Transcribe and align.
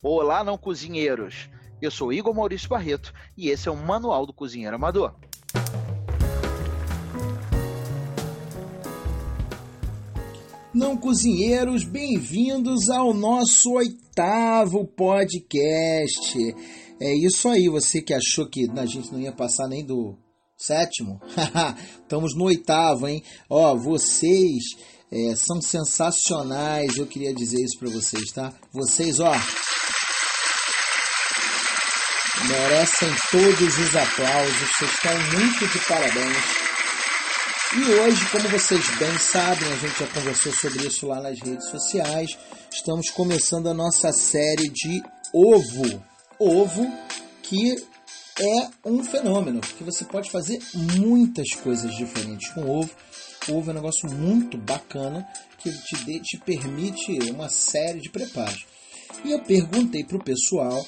Olá, 0.00 0.44
não 0.44 0.56
cozinheiros! 0.56 1.50
Eu 1.82 1.90
sou 1.90 2.12
Igor 2.12 2.32
Maurício 2.32 2.68
Barreto 2.68 3.12
e 3.36 3.48
esse 3.48 3.68
é 3.68 3.72
o 3.72 3.76
Manual 3.76 4.24
do 4.24 4.32
Cozinheiro 4.32 4.76
Amador. 4.76 5.12
Não 10.72 10.96
cozinheiros, 10.96 11.82
bem-vindos 11.82 12.88
ao 12.88 13.12
nosso 13.12 13.72
oitavo 13.72 14.86
podcast. 14.86 16.54
É 17.00 17.12
isso 17.16 17.48
aí, 17.48 17.68
você 17.68 18.00
que 18.00 18.14
achou 18.14 18.48
que 18.48 18.70
a 18.76 18.86
gente 18.86 19.12
não 19.12 19.18
ia 19.18 19.32
passar 19.32 19.66
nem 19.66 19.84
do 19.84 20.16
sétimo, 20.56 21.20
estamos 22.00 22.36
no 22.36 22.44
oitavo, 22.44 23.08
hein? 23.08 23.20
Ó, 23.50 23.76
vocês 23.76 24.62
é, 25.10 25.34
são 25.34 25.60
sensacionais, 25.60 26.98
eu 26.98 27.06
queria 27.06 27.34
dizer 27.34 27.60
isso 27.64 27.78
para 27.80 27.90
vocês, 27.90 28.30
tá? 28.30 28.52
Vocês, 28.72 29.18
ó, 29.18 29.32
merecem 32.46 33.08
todos 33.30 33.78
os 33.78 33.96
aplausos, 33.96 34.54
vocês 34.78 34.90
estão 34.92 35.12
muito 35.38 35.66
de 35.66 35.78
parabéns. 35.86 36.68
E 37.76 37.84
hoje, 38.00 38.26
como 38.30 38.48
vocês 38.48 38.88
bem 38.96 39.18
sabem, 39.18 39.70
a 39.70 39.76
gente 39.76 39.98
já 39.98 40.06
conversou 40.06 40.52
sobre 40.52 40.86
isso 40.86 41.06
lá 41.06 41.20
nas 41.20 41.38
redes 41.40 41.68
sociais. 41.68 42.30
Estamos 42.72 43.10
começando 43.10 43.68
a 43.68 43.74
nossa 43.74 44.10
série 44.12 44.70
de 44.70 45.02
ovo. 45.34 46.02
Ovo 46.38 46.86
que 47.42 47.76
é 48.40 48.68
um 48.84 49.02
fenômeno, 49.02 49.60
porque 49.60 49.84
você 49.84 50.04
pode 50.04 50.30
fazer 50.30 50.58
muitas 50.74 51.54
coisas 51.56 51.94
diferentes 51.94 52.50
com 52.52 52.68
ovo. 52.70 52.90
Ovo 53.50 53.70
é 53.70 53.72
um 53.72 53.76
negócio 53.76 54.10
muito 54.10 54.56
bacana 54.56 55.26
que 55.58 55.70
te, 55.70 56.20
te 56.20 56.38
permite 56.38 57.18
uma 57.30 57.48
série 57.48 58.00
de 58.00 58.10
preparos. 58.10 58.66
E 59.24 59.32
eu 59.32 59.40
perguntei 59.40 60.04
para 60.04 60.16
o 60.16 60.24
pessoal 60.24 60.84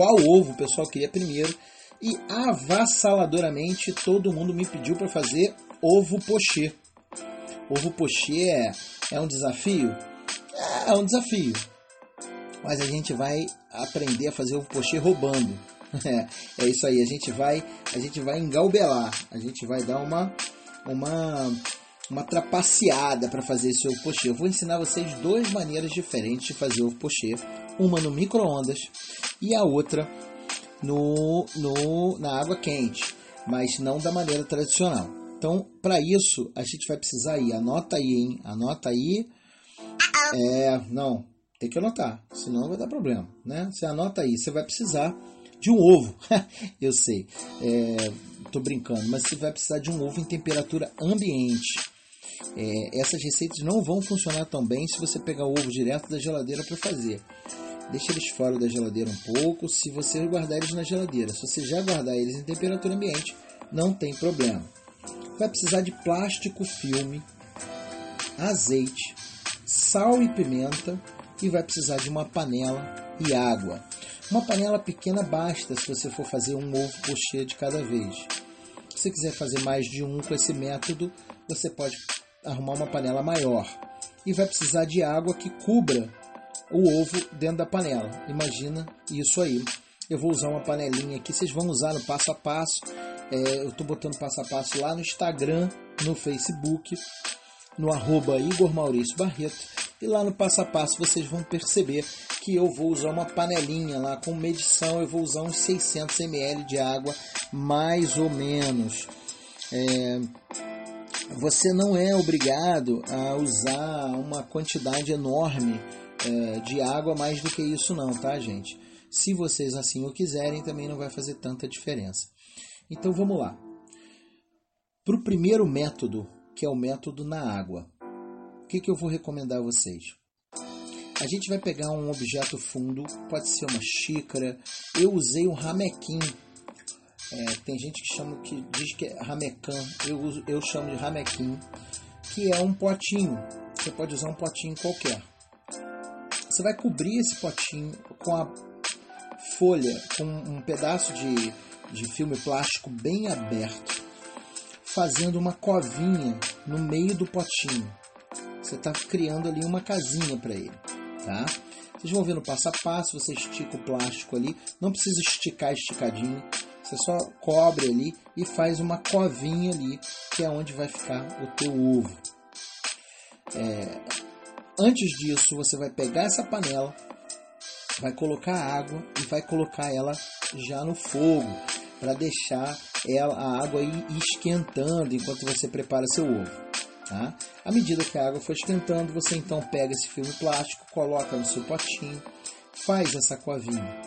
qual 0.00 0.16
ovo 0.16 0.52
o 0.52 0.56
pessoal 0.56 0.88
queria 0.88 1.10
primeiro 1.10 1.54
e 2.00 2.16
avassaladoramente 2.26 3.92
todo 3.92 4.32
mundo 4.32 4.54
me 4.54 4.64
pediu 4.64 4.96
para 4.96 5.06
fazer 5.06 5.54
ovo 5.82 6.18
pochê. 6.20 6.72
Ovo 7.68 7.90
pochê 7.90 8.48
é, 8.48 8.72
é 9.12 9.20
um 9.20 9.26
desafio? 9.26 9.94
É, 10.54 10.90
é 10.90 10.94
um 10.94 11.04
desafio. 11.04 11.52
Mas 12.64 12.80
a 12.80 12.86
gente 12.86 13.12
vai 13.12 13.44
aprender 13.70 14.28
a 14.28 14.32
fazer 14.32 14.56
ovo 14.56 14.66
pochê 14.68 14.96
roubando. 14.96 15.52
É, 16.06 16.64
é 16.64 16.68
isso 16.68 16.86
aí, 16.86 17.02
a 17.02 17.04
gente 17.04 17.32
vai 17.32 17.64
a 17.92 17.98
gente 17.98 18.20
vai 18.20 18.38
engalbelar, 18.38 19.10
a 19.28 19.38
gente 19.38 19.66
vai 19.66 19.82
dar 19.82 19.98
uma 19.98 20.32
uma 20.86 21.52
uma 22.08 22.22
trapaceada 22.22 23.28
para 23.28 23.42
fazer 23.42 23.70
esse 23.70 23.88
ovo 23.88 24.00
pochê. 24.04 24.28
Eu 24.28 24.34
vou 24.34 24.46
ensinar 24.46 24.78
vocês 24.78 25.12
duas 25.14 25.50
maneiras 25.50 25.90
diferentes 25.90 26.46
de 26.46 26.54
fazer 26.54 26.80
ovo 26.84 26.94
pochê, 26.94 27.34
uma 27.76 28.00
no 28.00 28.12
micro-ondas 28.12 28.78
e 29.40 29.54
a 29.54 29.64
outra 29.64 30.08
no, 30.82 31.46
no, 31.56 32.18
na 32.18 32.40
água 32.40 32.56
quente, 32.56 33.14
mas 33.46 33.78
não 33.78 33.98
da 33.98 34.12
maneira 34.12 34.44
tradicional. 34.44 35.08
Então, 35.36 35.66
para 35.80 35.98
isso, 36.00 36.50
a 36.54 36.62
gente 36.62 36.86
vai 36.86 36.98
precisar 36.98 37.38
ir. 37.38 37.52
Anota 37.52 37.96
aí, 37.96 38.12
hein? 38.12 38.40
Anota 38.44 38.90
aí. 38.90 39.26
É, 40.34 40.78
não, 40.90 41.24
tem 41.58 41.68
que 41.68 41.78
anotar, 41.78 42.24
senão 42.32 42.68
vai 42.68 42.76
dar 42.76 42.86
problema, 42.86 43.28
né? 43.44 43.68
Você 43.70 43.84
anota 43.86 44.22
aí, 44.22 44.36
você 44.36 44.50
vai 44.50 44.64
precisar 44.64 45.14
de 45.60 45.70
um 45.70 45.76
ovo. 45.76 46.14
Eu 46.80 46.92
sei, 46.92 47.26
é, 47.62 48.12
tô 48.50 48.60
brincando, 48.60 49.06
mas 49.08 49.22
você 49.22 49.36
vai 49.36 49.52
precisar 49.52 49.78
de 49.78 49.90
um 49.90 50.02
ovo 50.02 50.20
em 50.20 50.24
temperatura 50.24 50.90
ambiente. 51.00 51.80
É, 52.56 53.00
essas 53.00 53.22
receitas 53.22 53.58
não 53.62 53.82
vão 53.82 54.00
funcionar 54.00 54.44
tão 54.46 54.66
bem 54.66 54.86
se 54.86 54.98
você 54.98 55.18
pegar 55.18 55.46
o 55.46 55.52
ovo 55.52 55.68
direto 55.68 56.08
da 56.08 56.18
geladeira 56.18 56.64
para 56.64 56.76
fazer. 56.76 57.20
Deixa 57.90 58.12
eles 58.12 58.28
fora 58.30 58.58
da 58.58 58.68
geladeira 58.68 59.10
um 59.10 59.34
pouco, 59.34 59.68
se 59.68 59.90
você 59.90 60.24
guardar 60.26 60.58
eles 60.58 60.70
na 60.70 60.84
geladeira. 60.84 61.32
Se 61.32 61.40
você 61.40 61.64
já 61.64 61.82
guardar 61.82 62.14
eles 62.14 62.36
em 62.36 62.42
temperatura 62.42 62.94
ambiente, 62.94 63.34
não 63.72 63.92
tem 63.92 64.14
problema. 64.14 64.64
Vai 65.38 65.48
precisar 65.48 65.80
de 65.80 65.90
plástico 66.04 66.64
filme, 66.64 67.22
azeite, 68.38 69.14
sal 69.66 70.22
e 70.22 70.28
pimenta 70.28 71.00
e 71.42 71.48
vai 71.48 71.62
precisar 71.62 71.96
de 71.96 72.08
uma 72.08 72.24
panela 72.24 72.94
e 73.26 73.34
água. 73.34 73.82
Uma 74.30 74.44
panela 74.44 74.78
pequena 74.78 75.22
basta 75.22 75.74
se 75.74 75.88
você 75.88 76.08
for 76.08 76.24
fazer 76.24 76.54
um 76.54 76.72
ovo 76.72 76.92
pochê 77.02 77.44
de 77.44 77.56
cada 77.56 77.82
vez. 77.82 78.14
Se 78.94 79.02
você 79.02 79.10
quiser 79.10 79.32
fazer 79.32 79.60
mais 79.60 79.84
de 79.86 80.04
um 80.04 80.20
com 80.20 80.34
esse 80.34 80.52
método, 80.52 81.10
você 81.48 81.68
pode 81.70 81.96
arrumar 82.44 82.74
uma 82.74 82.86
panela 82.86 83.22
maior. 83.22 83.66
E 84.24 84.32
vai 84.32 84.46
precisar 84.46 84.84
de 84.84 85.02
água 85.02 85.34
que 85.34 85.50
cubra 85.64 86.12
o 86.70 87.00
ovo 87.00 87.20
dentro 87.32 87.58
da 87.58 87.66
panela. 87.66 88.10
Imagina 88.28 88.86
isso 89.10 89.40
aí. 89.40 89.62
Eu 90.08 90.18
vou 90.18 90.30
usar 90.30 90.48
uma 90.48 90.60
panelinha 90.60 91.16
aqui, 91.16 91.32
vocês 91.32 91.52
vão 91.52 91.66
usar 91.66 91.94
no 91.94 92.00
passo 92.00 92.32
a 92.32 92.34
passo. 92.34 92.80
É, 93.30 93.58
eu 93.58 93.68
estou 93.68 93.86
botando 93.86 94.18
passo 94.18 94.40
a 94.40 94.44
passo 94.44 94.80
lá 94.80 94.94
no 94.94 95.00
Instagram, 95.00 95.68
no 96.04 96.14
Facebook, 96.14 96.96
no 97.78 97.92
arroba 97.92 98.36
Igor 98.36 98.74
Maurício 98.74 99.16
Barreto. 99.16 99.56
E 100.02 100.06
lá 100.06 100.24
no 100.24 100.32
passo 100.32 100.62
a 100.62 100.64
passo 100.64 100.98
vocês 100.98 101.26
vão 101.26 101.42
perceber 101.42 102.04
que 102.42 102.56
eu 102.56 102.66
vou 102.72 102.90
usar 102.90 103.10
uma 103.10 103.24
panelinha 103.24 103.98
lá 103.98 104.16
com 104.16 104.34
medição. 104.34 105.00
Eu 105.00 105.06
vou 105.06 105.22
usar 105.22 105.42
uns 105.42 105.58
600 105.58 106.18
ml 106.20 106.64
de 106.64 106.78
água, 106.78 107.14
mais 107.52 108.16
ou 108.16 108.28
menos. 108.30 109.06
É, 109.72 110.20
você 111.38 111.72
não 111.72 111.96
é 111.96 112.16
obrigado 112.16 113.00
a 113.08 113.36
usar 113.36 114.06
uma 114.06 114.42
quantidade 114.42 115.12
enorme 115.12 115.80
é, 116.26 116.60
de 116.60 116.80
água 116.80 117.14
mais 117.14 117.42
do 117.42 117.50
que 117.50 117.62
isso 117.62 117.94
não, 117.94 118.12
tá, 118.12 118.38
gente? 118.38 118.78
Se 119.10 119.34
vocês 119.34 119.74
assim 119.74 120.04
o 120.04 120.12
quiserem, 120.12 120.62
também 120.62 120.88
não 120.88 120.96
vai 120.96 121.10
fazer 121.10 121.34
tanta 121.34 121.68
diferença. 121.68 122.28
Então 122.90 123.12
vamos 123.12 123.38
lá. 123.38 123.58
Para 125.04 125.16
o 125.16 125.24
primeiro 125.24 125.66
método, 125.66 126.28
que 126.54 126.66
é 126.66 126.68
o 126.68 126.76
método 126.76 127.24
na 127.24 127.40
água, 127.40 127.90
o 128.62 128.66
que, 128.66 128.80
que 128.80 128.90
eu 128.90 128.96
vou 128.96 129.08
recomendar 129.08 129.58
a 129.58 129.62
vocês? 129.62 130.02
A 131.20 131.26
gente 131.26 131.48
vai 131.48 131.58
pegar 131.58 131.90
um 131.90 132.10
objeto 132.10 132.56
fundo, 132.56 133.04
pode 133.28 133.48
ser 133.48 133.66
uma 133.66 133.80
xícara. 133.82 134.58
Eu 134.98 135.12
usei 135.12 135.46
um 135.46 135.52
ramequim. 135.52 136.18
É, 137.32 137.44
tem 137.64 137.78
gente 137.78 138.02
que 138.02 138.16
chama 138.16 138.40
que 138.40 138.64
diz 138.72 138.96
que 138.96 139.06
é 139.06 139.22
ramecan. 139.22 139.78
Eu, 140.06 140.42
eu 140.46 140.60
chamo 140.62 140.90
de 140.90 140.96
ramequim, 140.96 141.58
que 142.32 142.50
é 142.50 142.60
um 142.60 142.72
potinho. 142.72 143.36
Você 143.74 143.90
pode 143.90 144.14
usar 144.14 144.30
um 144.30 144.34
potinho 144.34 144.74
qualquer. 144.80 145.29
Você 146.60 146.64
vai 146.64 146.76
cobrir 146.76 147.18
esse 147.18 147.36
potinho 147.36 147.90
com 148.18 148.36
a 148.36 148.46
folha, 149.56 149.98
com 150.14 150.24
um 150.24 150.60
pedaço 150.60 151.10
de, 151.14 151.54
de 151.90 152.12
filme 152.12 152.36
plástico 152.36 152.90
bem 152.90 153.28
aberto, 153.28 154.02
fazendo 154.84 155.38
uma 155.38 155.54
covinha 155.54 156.38
no 156.66 156.78
meio 156.78 157.14
do 157.14 157.26
potinho. 157.26 157.90
Você 158.62 158.74
está 158.74 158.92
criando 158.92 159.48
ali 159.48 159.64
uma 159.64 159.80
casinha 159.80 160.36
para 160.36 160.52
ele, 160.52 160.78
tá? 161.24 161.46
Vocês 161.96 162.12
vão 162.12 162.22
ver 162.22 162.34
no 162.34 162.42
passo 162.42 162.68
a 162.68 162.72
passo, 162.72 163.18
você 163.18 163.32
estica 163.32 163.78
o 163.78 163.82
plástico 163.82 164.36
ali, 164.36 164.54
não 164.78 164.92
precisa 164.92 165.18
esticar 165.26 165.72
esticadinho, 165.72 166.44
você 166.82 166.96
só 167.06 167.16
cobre 167.40 167.86
ali 167.86 168.12
e 168.36 168.44
faz 168.44 168.80
uma 168.80 168.98
covinha 168.98 169.72
ali, 169.72 169.98
que 170.36 170.44
é 170.44 170.50
onde 170.50 170.74
vai 170.74 170.88
ficar 170.88 171.26
o 171.42 171.46
teu 171.56 171.72
ovo. 171.72 172.18
É, 173.54 174.19
Antes 174.82 175.10
disso, 175.18 175.54
você 175.56 175.76
vai 175.76 175.90
pegar 175.90 176.22
essa 176.22 176.42
panela, 176.42 176.96
vai 178.00 178.14
colocar 178.14 178.54
água 178.54 179.04
e 179.20 179.26
vai 179.26 179.42
colocar 179.42 179.94
ela 179.94 180.12
já 180.54 180.82
no 180.86 180.94
fogo 180.94 181.54
para 182.00 182.14
deixar 182.14 182.78
ela, 183.06 183.34
a 183.34 183.62
água 183.62 183.82
ir 183.82 184.06
esquentando 184.16 185.14
enquanto 185.14 185.44
você 185.44 185.68
prepara 185.68 186.06
seu 186.06 186.24
ovo. 186.24 186.50
Tá? 187.06 187.36
À 187.62 187.70
medida 187.70 188.02
que 188.02 188.16
a 188.16 188.28
água 188.28 188.40
for 188.40 188.54
esquentando, 188.54 189.12
você 189.12 189.36
então 189.36 189.60
pega 189.60 189.92
esse 189.92 190.08
filme 190.08 190.32
plástico, 190.32 190.86
coloca 190.92 191.36
no 191.36 191.44
seu 191.44 191.62
potinho, 191.64 192.22
faz 192.72 193.14
essa 193.14 193.36
covinha. 193.36 194.00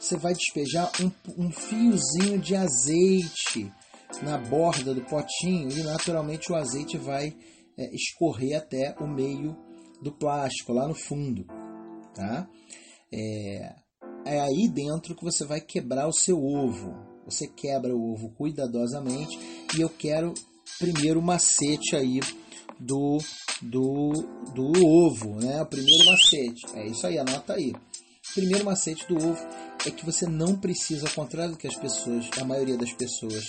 Você 0.00 0.16
vai 0.16 0.32
despejar 0.32 0.90
um, 0.98 1.10
um 1.36 1.52
fiozinho 1.52 2.38
de 2.38 2.56
azeite 2.56 3.70
na 4.22 4.38
borda 4.38 4.94
do 4.94 5.02
potinho 5.02 5.70
e 5.70 5.82
naturalmente 5.82 6.50
o 6.50 6.56
azeite 6.56 6.96
vai 6.96 7.36
é, 7.76 7.94
escorrer 7.94 8.56
até 8.56 8.96
o 8.98 9.06
meio 9.06 9.65
do 10.00 10.12
plástico 10.12 10.72
lá 10.72 10.86
no 10.86 10.94
fundo, 10.94 11.46
tá? 12.14 12.48
É, 13.12 13.74
é 14.24 14.40
aí 14.40 14.68
dentro 14.68 15.14
que 15.14 15.24
você 15.24 15.44
vai 15.44 15.60
quebrar 15.60 16.08
o 16.08 16.12
seu 16.12 16.38
ovo. 16.42 16.94
Você 17.24 17.48
quebra 17.48 17.94
o 17.94 18.12
ovo 18.12 18.30
cuidadosamente 18.30 19.38
e 19.76 19.80
eu 19.80 19.88
quero 19.88 20.32
primeiro 20.78 21.20
o 21.20 21.22
macete 21.22 21.96
aí 21.96 22.20
do, 22.78 23.18
do, 23.62 24.12
do 24.54 24.72
ovo, 24.86 25.36
né? 25.40 25.60
O 25.62 25.66
primeiro 25.66 26.04
macete. 26.06 26.66
É 26.74 26.86
isso 26.86 27.06
aí, 27.06 27.18
anota 27.18 27.54
aí. 27.54 27.74
Primeiro 28.34 28.64
macete 28.64 29.06
do 29.08 29.16
ovo 29.16 29.46
é 29.86 29.90
que 29.90 30.04
você 30.04 30.26
não 30.26 30.56
precisa, 30.56 31.06
ao 31.06 31.14
contrário 31.14 31.52
do 31.52 31.58
que 31.58 31.66
as 31.66 31.76
pessoas, 31.76 32.28
a 32.38 32.44
maioria 32.44 32.76
das 32.76 32.92
pessoas 32.92 33.44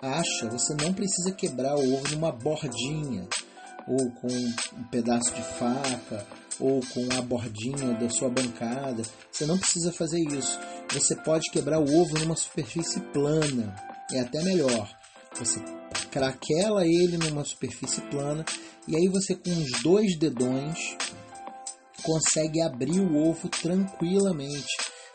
acha, 0.00 0.48
você 0.48 0.74
não 0.74 0.94
precisa 0.94 1.32
quebrar 1.32 1.76
o 1.76 1.94
ovo 1.94 2.14
numa 2.14 2.32
bordinha 2.32 3.28
ou 3.86 4.10
com 4.12 4.28
um 4.28 4.84
pedaço 4.90 5.32
de 5.34 5.42
faca, 5.42 6.26
ou 6.58 6.80
com 6.92 7.08
a 7.16 7.22
bordinha 7.22 7.94
da 7.94 8.08
sua 8.10 8.28
bancada. 8.28 9.02
Você 9.30 9.46
não 9.46 9.58
precisa 9.58 9.92
fazer 9.92 10.20
isso. 10.20 10.58
Você 10.92 11.16
pode 11.16 11.50
quebrar 11.50 11.80
o 11.80 12.00
ovo 12.00 12.18
numa 12.18 12.36
superfície 12.36 13.00
plana. 13.12 13.74
É 14.12 14.20
até 14.20 14.42
melhor. 14.42 14.88
Você 15.38 15.60
craquela 16.10 16.84
ele 16.84 17.16
numa 17.16 17.44
superfície 17.44 18.00
plana 18.02 18.44
e 18.86 18.96
aí 18.96 19.08
você 19.08 19.34
com 19.34 19.50
os 19.50 19.82
dois 19.82 20.18
dedões 20.18 20.96
consegue 22.02 22.60
abrir 22.62 23.00
o 23.00 23.28
ovo 23.28 23.48
tranquilamente, 23.48 24.66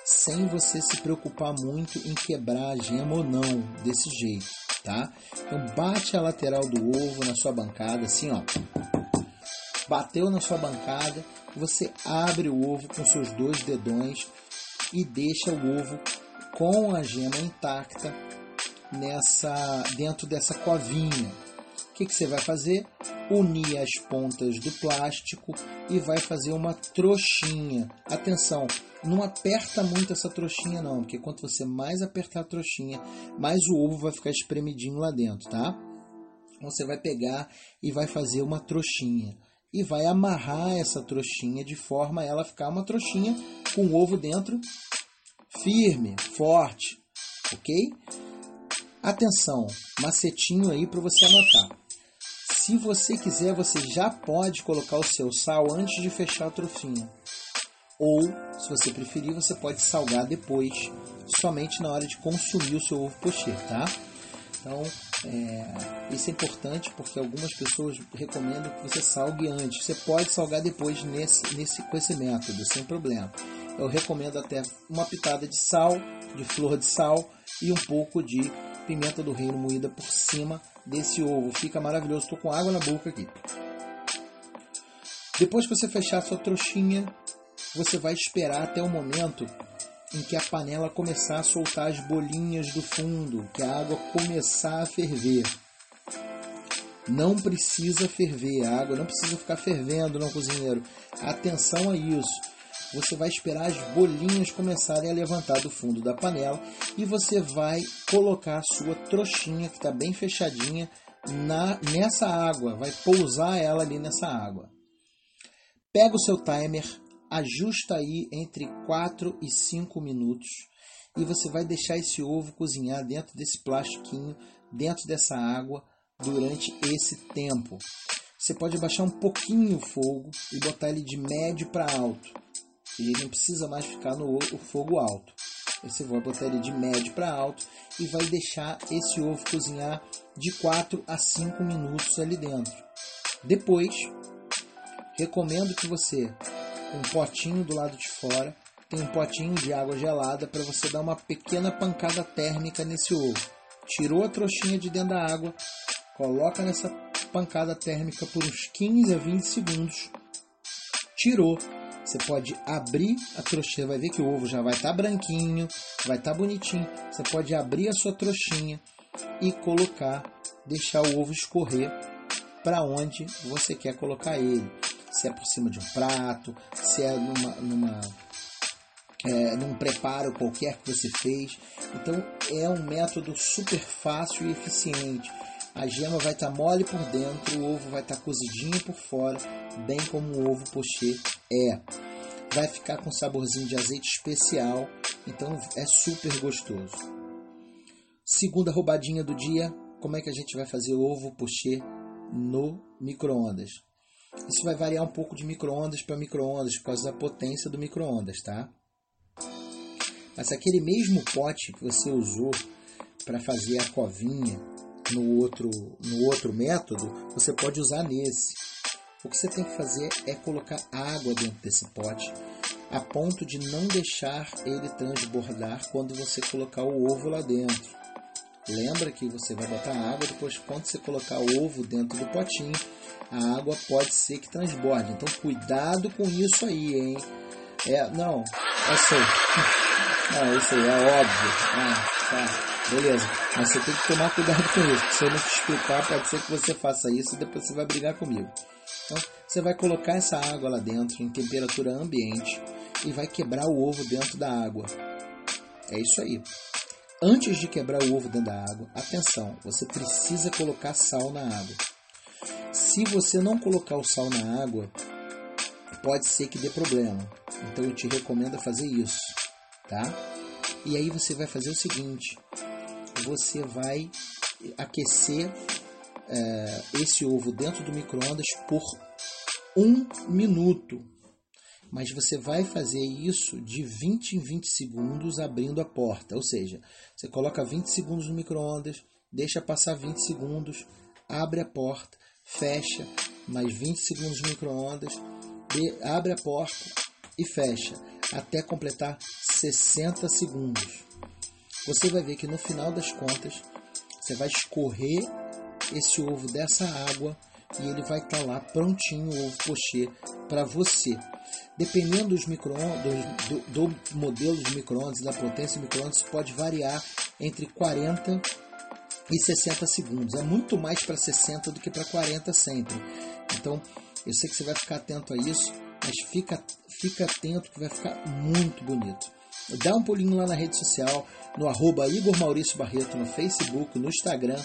sem 0.06 0.46
você 0.48 0.80
se 0.82 1.02
preocupar 1.02 1.54
muito 1.60 1.98
em 2.08 2.14
quebrar 2.14 2.72
a 2.72 2.78
gema 2.78 3.16
ou 3.16 3.24
não, 3.24 3.42
desse 3.84 4.10
jeito, 4.20 4.48
tá? 4.86 5.12
Então 5.42 5.66
bate 5.76 6.16
a 6.16 6.22
lateral 6.22 6.62
do 6.70 6.90
ovo 6.90 7.26
na 7.26 7.36
sua 7.36 7.52
bancada, 7.52 8.06
assim 8.06 8.32
ó. 8.32 8.42
Bateu 9.90 10.30
na 10.30 10.40
sua 10.40 10.58
bancada, 10.58 11.26
você 11.56 11.92
abre 12.06 12.48
o 12.48 12.70
ovo 12.70 12.88
com 12.88 13.04
seus 13.04 13.32
dois 13.32 13.62
dedões 13.64 14.28
e 14.94 15.04
deixa 15.04 15.52
o 15.52 15.80
ovo 15.80 16.00
com 16.56 16.96
a 16.96 17.04
gema 17.04 17.38
intacta 17.38 18.14
nessa 18.92 19.84
dentro 19.98 20.28
dessa 20.28 20.54
covinha. 20.54 21.45
Que, 21.96 22.06
que 22.06 22.14
você 22.14 22.28
vai 22.28 22.40
fazer? 22.40 22.86
Unir 23.32 23.78
as 23.78 23.90
pontas 24.10 24.60
do 24.60 24.70
plástico 24.80 25.54
e 25.90 25.98
vai 25.98 26.18
fazer 26.18 26.52
uma 26.52 26.74
trouxinha. 26.74 27.90
Atenção, 28.06 28.68
não 29.02 29.24
aperta 29.24 29.82
muito 29.82 30.12
essa 30.12 30.30
trouxinha 30.30 30.82
não, 30.82 31.02
porque 31.02 31.18
quanto 31.18 31.48
você 31.48 31.64
mais 31.64 32.02
apertar 32.02 32.42
a 32.42 32.44
trouxinha, 32.44 33.02
mais 33.40 33.62
o 33.70 33.78
ovo 33.78 33.98
vai 33.98 34.12
ficar 34.12 34.30
espremidinho 34.30 34.98
lá 34.98 35.10
dentro, 35.10 35.50
tá? 35.50 35.74
Então 36.58 36.70
você 36.70 36.86
vai 36.86 37.00
pegar 37.00 37.50
e 37.82 37.94
vai 37.94 38.08
fazer 38.08 38.42
uma 38.42 38.60
trouxinha 38.60 39.38
e 39.74 39.82
vai 39.82 40.06
amarrar 40.06 40.78
essa 40.78 41.02
trouxinha 41.02 41.64
de 41.64 41.76
forma 41.76 42.22
a 42.22 42.26
ela 42.26 42.44
ficar 42.44 42.68
uma 42.68 42.86
trouxinha 42.86 43.36
com 43.74 43.86
o 43.86 43.96
ovo 43.96 44.18
dentro 44.18 44.60
firme, 45.64 46.16
forte, 46.36 46.98
ok? 47.54 47.76
Atenção, 49.02 49.68
macetinho 50.02 50.72
aí 50.72 50.86
para 50.86 51.00
você 51.00 51.26
anotar. 51.26 51.85
Se 52.66 52.78
você 52.78 53.16
quiser, 53.16 53.54
você 53.54 53.80
já 53.94 54.10
pode 54.10 54.64
colocar 54.64 54.98
o 54.98 55.04
seu 55.04 55.32
sal 55.32 55.72
antes 55.72 56.02
de 56.02 56.10
fechar 56.10 56.48
a 56.48 56.50
trofinha. 56.50 57.08
Ou, 58.00 58.24
se 58.58 58.70
você 58.70 58.92
preferir, 58.92 59.36
você 59.36 59.54
pode 59.54 59.80
salgar 59.80 60.26
depois, 60.26 60.74
somente 61.40 61.80
na 61.84 61.92
hora 61.92 62.08
de 62.08 62.18
consumir 62.18 62.76
o 62.76 62.82
seu 62.82 63.04
ovo 63.04 63.16
pochê, 63.22 63.52
tá? 63.70 63.86
Então, 64.60 64.82
é, 65.26 65.76
isso 66.10 66.28
é 66.28 66.34
importante 66.34 66.90
porque 66.98 67.20
algumas 67.20 67.54
pessoas 67.54 68.00
recomendam 68.16 68.72
que 68.72 68.90
você 68.90 69.00
salgue 69.00 69.48
antes. 69.48 69.86
Você 69.86 69.94
pode 69.94 70.32
salgar 70.32 70.60
depois 70.60 71.04
nesse, 71.04 71.56
nesse, 71.56 71.84
com 71.84 71.96
esse 71.96 72.16
método, 72.16 72.66
sem 72.74 72.84
problema. 72.84 73.32
Eu 73.78 73.88
recomendo 73.88 74.40
até 74.40 74.64
uma 74.90 75.06
pitada 75.06 75.48
de 75.48 75.56
sal, 75.56 76.02
de 76.36 76.44
flor 76.44 76.80
de 76.80 76.86
sal 76.86 77.32
e 77.62 77.72
um 77.72 77.76
pouco 77.76 78.24
de 78.24 78.52
pimenta 78.86 79.22
do 79.22 79.32
reino 79.32 79.58
moída 79.58 79.90
por 79.90 80.06
cima 80.06 80.62
desse 80.86 81.22
ovo. 81.22 81.52
Fica 81.54 81.82
maravilhoso. 81.82 82.24
Estou 82.24 82.38
com 82.38 82.52
água 82.52 82.72
na 82.72 82.80
boca 82.80 83.10
aqui. 83.10 83.28
Depois 85.40 85.68
que 85.68 85.76
você 85.76 85.88
fechar 85.88 86.22
sua 86.22 86.38
trouxinha, 86.38 87.06
você 87.76 87.98
vai 87.98 88.14
esperar 88.14 88.64
até 88.64 88.82
o 88.82 88.88
momento 88.88 89.46
em 90.14 90.22
que 90.22 90.36
a 90.36 90.42
panela 90.42 90.90
começar 90.90 91.40
a 91.40 91.44
soltar 91.44 91.92
as 91.92 92.00
bolinhas 92.08 92.74
do 92.74 92.82
fundo, 92.82 93.50
que 93.54 93.62
a 93.62 93.80
água 93.80 93.98
começar 94.14 94.82
a 94.82 94.86
ferver. 94.86 95.44
Não 97.08 97.36
precisa 97.36 98.08
ferver, 98.08 98.66
a 98.66 98.80
água 98.80 98.96
não 98.96 99.06
precisa 99.06 99.38
ficar 99.38 99.58
fervendo 99.58 100.18
no 100.18 100.32
cozinheiro. 100.32 100.82
Atenção 101.22 101.92
a 101.92 101.98
isso 101.98 102.55
você 102.96 103.16
vai 103.16 103.28
esperar 103.28 103.66
as 103.66 103.78
bolinhas 103.94 104.52
começarem 104.52 105.12
a 105.12 105.14
levantar 105.14 105.60
do 105.62 105.70
fundo 105.70 106.02
da 106.02 106.14
panela 106.14 106.62
e 106.98 107.04
você 107.04 107.42
vai 107.42 107.82
colocar 108.10 108.60
a 108.60 108.76
sua 108.76 108.96
trouxinha 108.96 109.70
que 109.70 109.76
está 109.76 109.92
bem 109.92 110.14
fechadinha 110.14 110.90
na, 111.46 111.78
nessa 111.92 112.26
água, 112.26 112.78
vai 112.78 112.92
pousar 113.04 113.58
ela 113.58 113.84
ali 113.84 114.00
nessa 114.00 114.28
água. 114.28 114.70
Pega 115.92 116.16
o 116.16 116.20
seu 116.20 116.38
timer, 116.38 116.86
ajusta 117.30 117.96
aí 117.96 118.30
entre 118.32 118.66
4 118.86 119.40
e 119.42 119.52
5 119.52 120.00
minutos 120.00 120.48
e 121.18 121.26
você 121.26 121.50
vai 121.50 121.66
deixar 121.66 121.98
esse 121.98 122.22
ovo 122.22 122.54
cozinhar 122.54 123.06
dentro 123.06 123.36
desse 123.36 123.62
plastiquinho, 123.62 124.38
dentro 124.72 125.06
dessa 125.06 125.36
água 125.36 125.84
durante 126.24 126.74
esse 126.94 127.18
tempo. 127.34 127.78
Você 128.38 128.54
pode 128.54 128.78
baixar 128.78 129.04
um 129.04 129.10
pouquinho 129.10 129.78
o 129.78 129.82
fogo 129.82 130.30
e 130.54 130.60
botar 130.60 130.90
ele 130.90 131.04
de 131.04 131.18
médio 131.18 131.68
para 131.68 131.92
alto 131.92 132.45
e 133.00 133.04
ele 133.04 133.24
não 133.24 133.30
precisa 133.30 133.68
mais 133.68 133.86
ficar 133.86 134.16
no 134.16 134.40
fogo 134.58 135.00
alto. 135.00 135.34
Você 135.84 136.04
vai 136.04 136.20
botar 136.20 136.46
ele 136.46 136.60
de 136.60 136.72
médio 136.72 137.14
para 137.14 137.32
alto 137.32 137.64
e 138.00 138.08
vai 138.08 138.26
deixar 138.26 138.78
esse 138.90 139.22
ovo 139.22 139.44
cozinhar 139.50 140.02
de 140.36 140.52
4 140.54 141.04
a 141.08 141.18
5 141.18 141.64
minutos 141.64 142.18
ali 142.20 142.38
dentro. 142.38 142.74
Depois, 143.44 143.94
recomendo 145.18 145.76
que 145.76 145.88
você, 145.88 146.34
com 146.92 146.98
um 146.98 147.02
potinho 147.12 147.64
do 147.64 147.76
lado 147.76 147.96
de 147.96 148.10
fora, 148.10 148.56
tem 148.90 149.02
um 149.02 149.08
potinho 149.08 149.54
de 149.56 149.74
água 149.74 149.98
gelada 149.98 150.48
para 150.48 150.64
você 150.64 150.90
dar 150.90 151.02
uma 151.02 151.16
pequena 151.16 151.72
pancada 151.72 152.24
térmica 152.24 152.84
nesse 152.84 153.14
ovo. 153.14 153.50
Tirou 153.88 154.24
a 154.24 154.30
trouxinha 154.30 154.80
de 154.80 154.90
dentro 154.90 155.10
da 155.10 155.26
água, 155.26 155.54
coloca 156.18 156.64
nessa 156.64 156.90
pancada 157.32 157.76
térmica 157.76 158.26
por 158.26 158.44
uns 158.44 158.68
15 158.74 159.14
a 159.14 159.18
20 159.18 159.44
segundos. 159.44 160.10
Tirou, 161.16 161.58
você 162.06 162.20
pode 162.20 162.56
abrir 162.68 163.16
a 163.36 163.42
trouxinha, 163.42 163.88
vai 163.88 163.98
ver 163.98 164.10
que 164.10 164.22
o 164.22 164.32
ovo 164.32 164.46
já 164.46 164.62
vai 164.62 164.74
estar 164.74 164.90
tá 164.90 164.96
branquinho, 164.96 165.68
vai 166.06 166.18
estar 166.18 166.32
tá 166.32 166.38
bonitinho. 166.38 166.88
Você 167.12 167.24
pode 167.24 167.56
abrir 167.56 167.90
a 167.90 167.94
sua 167.94 168.14
trouxinha 168.14 168.80
e 169.42 169.52
colocar, 169.52 170.24
deixar 170.66 171.02
o 171.02 171.20
ovo 171.20 171.32
escorrer 171.32 171.92
para 172.64 172.84
onde 172.84 173.26
você 173.46 173.74
quer 173.74 173.96
colocar 173.96 174.38
ele. 174.38 174.70
Se 175.12 175.28
é 175.28 175.32
por 175.32 175.46
cima 175.46 175.70
de 175.70 175.80
um 175.80 175.86
prato, 175.94 176.56
se 176.74 177.02
é 177.02 177.12
numa, 177.12 177.56
numa 177.56 178.02
é, 179.26 179.56
num 179.56 179.74
preparo 179.74 180.32
qualquer 180.34 180.78
que 180.78 180.94
você 180.94 181.10
fez. 181.18 181.58
Então 181.96 182.24
é 182.52 182.70
um 182.70 182.84
método 182.84 183.34
super 183.36 183.80
fácil 183.80 184.48
e 184.48 184.52
eficiente. 184.52 185.32
A 185.74 185.88
gema 185.88 186.18
vai 186.20 186.32
estar 186.32 186.52
tá 186.52 186.56
mole 186.56 186.86
por 186.86 187.00
dentro, 187.12 187.60
o 187.60 187.76
ovo 187.76 187.90
vai 187.90 188.02
estar 188.02 188.16
tá 188.16 188.22
cozidinho 188.22 188.82
por 188.86 188.96
fora, 188.96 189.38
bem 189.86 190.00
como 190.06 190.28
o 190.34 190.52
ovo 190.52 190.64
pochê 190.72 191.18
é. 191.52 191.80
Vai 192.56 192.70
ficar 192.70 193.04
com 193.04 193.12
saborzinho 193.12 193.68
de 193.68 193.76
azeite 193.76 194.08
especial, 194.16 194.88
então 195.28 195.60
é 195.76 195.84
super 195.86 196.40
gostoso. 196.40 196.96
Segunda 198.24 198.72
roubadinha 198.72 199.26
do 199.26 199.36
dia, 199.36 199.70
como 200.00 200.16
é 200.16 200.22
que 200.22 200.30
a 200.30 200.34
gente 200.34 200.56
vai 200.56 200.66
fazer 200.66 200.94
ovo 200.94 201.36
pochê 201.36 201.82
no 202.32 202.82
micro-ondas? 202.98 203.70
Isso 204.48 204.64
vai 204.64 204.74
variar 204.74 205.04
um 205.04 205.12
pouco 205.12 205.36
de 205.36 205.44
micro-ondas 205.44 206.02
para 206.02 206.16
micro-ondas 206.16 206.78
por 206.78 206.86
causa 206.86 207.12
da 207.12 207.18
potência 207.18 207.70
do 207.70 207.78
micro-ondas, 207.78 208.38
tá? 208.42 208.70
Mas 210.38 210.50
aquele 210.54 210.80
mesmo 210.80 211.26
pote 211.34 211.74
que 211.74 211.84
você 211.84 212.10
usou 212.10 212.52
para 213.26 213.42
fazer 213.42 213.80
a 213.80 213.90
covinha 213.90 214.58
no 215.12 215.42
outro, 215.42 215.70
no 215.70 216.26
outro 216.28 216.54
método, 216.54 217.06
você 217.34 217.52
pode 217.52 217.82
usar 217.82 218.04
nesse. 218.04 218.65
O 219.26 219.28
que 219.28 219.38
você 219.38 219.48
tem 219.48 219.64
que 219.64 219.76
fazer 219.76 220.08
é 220.28 220.36
colocar 220.36 220.78
água 220.92 221.34
dentro 221.34 221.58
desse 221.64 221.84
pote, 221.90 222.32
a 222.92 223.00
ponto 223.00 223.44
de 223.44 223.58
não 223.72 223.88
deixar 223.88 224.48
ele 224.64 224.88
transbordar 224.88 225.82
quando 225.92 226.14
você 226.14 226.40
colocar 226.42 226.84
o 226.84 227.12
ovo 227.12 227.30
lá 227.30 227.42
dentro. 227.42 227.90
Lembra 228.70 229.12
que 229.12 229.28
você 229.28 229.56
vai 229.56 229.66
botar 229.66 229.94
água, 229.94 230.28
depois 230.28 230.60
quando 230.60 230.86
você 230.86 231.00
colocar 231.00 231.40
o 231.40 231.66
ovo 231.66 231.84
dentro 231.88 232.20
do 232.20 232.28
potinho, 232.28 232.72
a 233.32 233.58
água 233.58 233.76
pode 233.90 234.14
ser 234.14 234.38
que 234.38 234.48
transborde. 234.48 235.14
Então 235.14 235.28
cuidado 235.42 236.08
com 236.12 236.24
isso 236.30 236.64
aí, 236.68 236.94
hein? 236.94 237.18
É, 237.88 238.08
não, 238.12 238.44
é 238.44 238.98
sei. 239.08 239.18
Não, 240.34 240.58
isso 240.58 240.74
aí 240.74 240.88
é 240.88 241.22
óbvio. 241.22 241.52
Ah, 241.76 242.08
tá. 242.32 242.90
Beleza. 242.90 243.30
Mas 243.56 243.70
você 243.70 243.80
tem 243.80 243.94
que 243.94 244.08
tomar 244.08 244.34
cuidado 244.34 244.64
com 244.74 244.82
isso. 244.82 245.18
Se 245.18 245.24
eu 245.24 245.30
não 245.30 245.38
te 245.38 245.48
explicar, 245.48 246.08
pode 246.08 246.28
ser 246.28 246.42
que 246.42 246.52
você 246.52 246.74
faça 246.74 247.12
isso 247.12 247.36
e 247.36 247.38
depois 247.38 247.68
você 247.68 247.74
vai 247.76 247.86
brigar 247.86 248.16
comigo. 248.16 248.52
Você 249.56 249.62
vai 249.62 249.74
colocar 249.74 250.18
essa 250.18 250.36
água 250.36 250.70
lá 250.70 250.80
dentro 250.80 251.24
em 251.24 251.30
temperatura 251.30 251.90
ambiente 251.90 252.62
e 253.06 253.14
vai 253.14 253.26
quebrar 253.26 253.66
o 253.66 253.88
ovo 253.88 254.04
dentro 254.04 254.38
da 254.38 254.52
água. 254.52 254.86
É 255.90 255.98
isso 255.98 256.20
aí. 256.20 256.44
Antes 257.24 257.56
de 257.56 257.66
quebrar 257.66 258.04
o 258.04 258.14
ovo 258.14 258.28
dentro 258.28 258.48
da 258.48 258.66
água, 258.70 258.90
atenção, 258.94 259.56
você 259.64 259.86
precisa 259.86 260.52
colocar 260.52 260.94
sal 260.94 261.32
na 261.32 261.40
água. 261.40 261.76
Se 262.74 263.06
você 263.06 263.40
não 263.40 263.58
colocar 263.58 263.96
o 263.96 264.04
sal 264.04 264.30
na 264.30 264.62
água, 264.62 264.92
pode 266.04 266.28
ser 266.28 266.50
que 266.50 266.58
dê 266.58 266.70
problema. 266.70 267.26
Então 267.72 267.86
eu 267.86 267.96
te 267.96 268.10
recomendo 268.10 268.62
fazer 268.62 268.86
isso, 268.86 269.22
tá? 269.88 270.04
E 270.86 270.98
aí 270.98 271.10
você 271.10 271.34
vai 271.34 271.48
fazer 271.48 271.70
o 271.70 271.76
seguinte: 271.76 272.38
você 273.24 273.62
vai 273.62 274.12
aquecer 274.78 275.50
é, 276.28 276.82
esse 276.96 277.24
ovo 277.24 277.54
dentro 277.54 277.86
do 277.86 277.94
micro-ondas 277.94 278.48
por 278.68 278.84
um 279.76 280.06
minuto. 280.30 281.04
Mas 281.92 282.12
você 282.12 282.38
vai 282.38 282.64
fazer 282.64 283.04
isso 283.04 283.62
de 283.62 283.84
20 283.84 284.34
em 284.34 284.40
20 284.40 284.68
segundos 284.68 285.40
abrindo 285.40 285.80
a 285.80 285.86
porta. 285.86 286.36
Ou 286.36 286.44
seja, 286.44 286.82
você 287.16 287.28
coloca 287.28 287.64
20 287.64 287.88
segundos 287.88 288.28
no 288.28 288.34
micro-ondas, 288.34 289.04
deixa 289.32 289.62
passar 289.62 289.96
20 289.96 290.18
segundos, 290.26 290.86
abre 291.28 291.62
a 291.62 291.66
porta, 291.66 292.18
fecha, 292.44 293.08
mais 293.48 293.74
20 293.74 293.98
segundos 293.98 294.42
no 294.42 294.50
micro-ondas, 294.50 295.14
abre 296.04 296.32
a 296.32 296.36
porta 296.36 296.86
e 297.38 297.46
fecha, 297.46 297.96
até 298.34 298.62
completar 298.62 299.18
60 299.22 300.28
segundos. 300.30 301.04
Você 301.86 302.10
vai 302.10 302.24
ver 302.24 302.36
que 302.36 302.48
no 302.48 302.58
final 302.58 302.92
das 302.92 303.12
contas, 303.12 303.62
você 304.20 304.36
vai 304.36 304.48
escorrer 304.48 305.22
esse 305.94 306.22
ovo 306.22 306.48
dessa 306.48 306.86
água 307.10 307.38
e 307.80 307.88
ele 307.88 308.02
vai 308.04 308.20
estar 308.20 308.40
tá 308.40 308.44
lá 308.44 308.60
prontinho 308.60 309.30
o 309.30 309.46
ovo 309.46 309.58
pochê 309.66 310.10
para 310.48 310.64
você. 310.64 311.18
Dependendo 311.78 312.30
dos 312.30 312.46
microondas, 312.46 313.14
do, 313.48 313.60
do 313.88 313.96
modelo 314.14 314.58
de 314.58 314.76
microondas, 314.76 315.22
da 315.22 315.34
potência 315.34 315.80
do 315.80 315.84
microondas, 315.84 316.22
pode 316.24 316.54
variar 316.54 317.04
entre 317.40 317.66
40 317.66 318.42
e 319.32 319.40
60 319.44 319.86
segundos. 319.88 320.36
É 320.36 320.44
muito 320.44 320.78
mais 320.78 321.04
para 321.04 321.18
60 321.18 321.72
do 321.72 321.80
que 321.80 321.90
para 321.90 322.06
40 322.06 322.54
sempre. 322.54 322.96
Então, 323.56 323.82
eu 324.26 324.34
sei 324.34 324.50
que 324.50 324.56
você 324.56 324.64
vai 324.64 324.76
ficar 324.76 324.98
atento 324.98 325.34
a 325.34 325.38
isso, 325.38 325.74
mas 326.04 326.30
fica, 326.30 326.64
fica 326.90 327.26
atento 327.26 327.72
que 327.72 327.80
vai 327.80 327.90
ficar 327.90 328.26
muito 328.28 328.84
bonito. 328.84 329.36
Dá 329.84 329.96
um 329.96 330.04
pulinho 330.04 330.36
lá 330.36 330.46
na 330.46 330.54
rede 330.54 330.78
social, 330.78 331.28
no 331.58 331.68
arroba 331.68 332.08
Igor 332.08 332.38
Maurício 332.38 332.78
Barreto, 332.78 333.18
no 333.18 333.26
Facebook, 333.26 333.98
no 333.98 334.10
Instagram, 334.10 334.62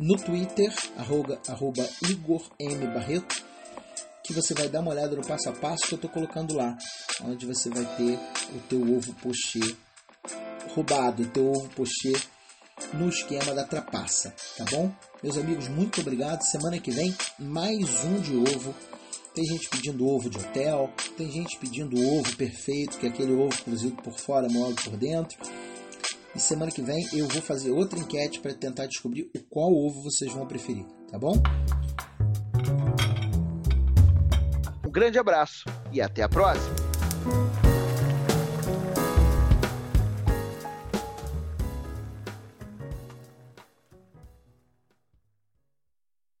no 0.00 0.16
Twitter, 0.16 0.72
arroba, 0.96 1.38
arroba 1.46 1.86
Igor 2.08 2.42
M. 2.58 2.86
Barreto, 2.86 3.44
que 4.24 4.32
você 4.32 4.54
vai 4.54 4.66
dar 4.66 4.80
uma 4.80 4.92
olhada 4.92 5.14
no 5.14 5.26
passo 5.26 5.50
a 5.50 5.52
passo 5.52 5.86
que 5.86 5.92
eu 5.92 5.96
estou 5.96 6.10
colocando 6.10 6.54
lá, 6.54 6.76
onde 7.22 7.44
você 7.44 7.68
vai 7.68 7.84
ter 7.96 8.18
o 8.54 8.60
teu 8.68 8.80
ovo 8.96 9.12
pochê 9.14 9.76
roubado, 10.74 11.22
o 11.22 11.26
teu 11.26 11.50
ovo 11.50 11.68
pochê 11.76 12.14
no 12.94 13.10
esquema 13.10 13.54
da 13.54 13.64
trapaça, 13.64 14.34
tá 14.56 14.64
bom? 14.70 14.90
Meus 15.22 15.36
amigos, 15.36 15.68
muito 15.68 16.00
obrigado. 16.00 16.42
Semana 16.44 16.78
que 16.78 16.90
vem, 16.90 17.14
mais 17.38 18.04
um 18.04 18.20
de 18.20 18.36
ovo. 18.36 18.74
Tem 19.34 19.44
gente 19.44 19.68
pedindo 19.68 20.08
ovo 20.08 20.30
de 20.30 20.38
hotel, 20.38 20.90
tem 21.16 21.30
gente 21.30 21.58
pedindo 21.58 22.00
ovo 22.00 22.34
perfeito, 22.36 22.98
que 22.98 23.06
é 23.06 23.10
aquele 23.10 23.32
ovo 23.32 23.62
cozido 23.62 24.02
por 24.02 24.18
fora, 24.18 24.48
mole 24.48 24.74
por 24.74 24.96
dentro. 24.96 25.38
E 26.34 26.40
semana 26.40 26.70
que 26.70 26.82
vem 26.82 27.06
eu 27.12 27.26
vou 27.26 27.42
fazer 27.42 27.70
outra 27.70 27.98
enquete 27.98 28.40
para 28.40 28.54
tentar 28.54 28.86
descobrir 28.86 29.30
o 29.34 29.40
qual 29.48 29.72
ovo 29.72 30.02
vocês 30.02 30.32
vão 30.32 30.46
preferir, 30.46 30.86
tá 31.10 31.18
bom? 31.18 31.34
Um 34.86 34.90
grande 34.90 35.18
abraço 35.18 35.64
e 35.92 36.00
até 36.00 36.22
a 36.22 36.28
próxima! 36.28 37.69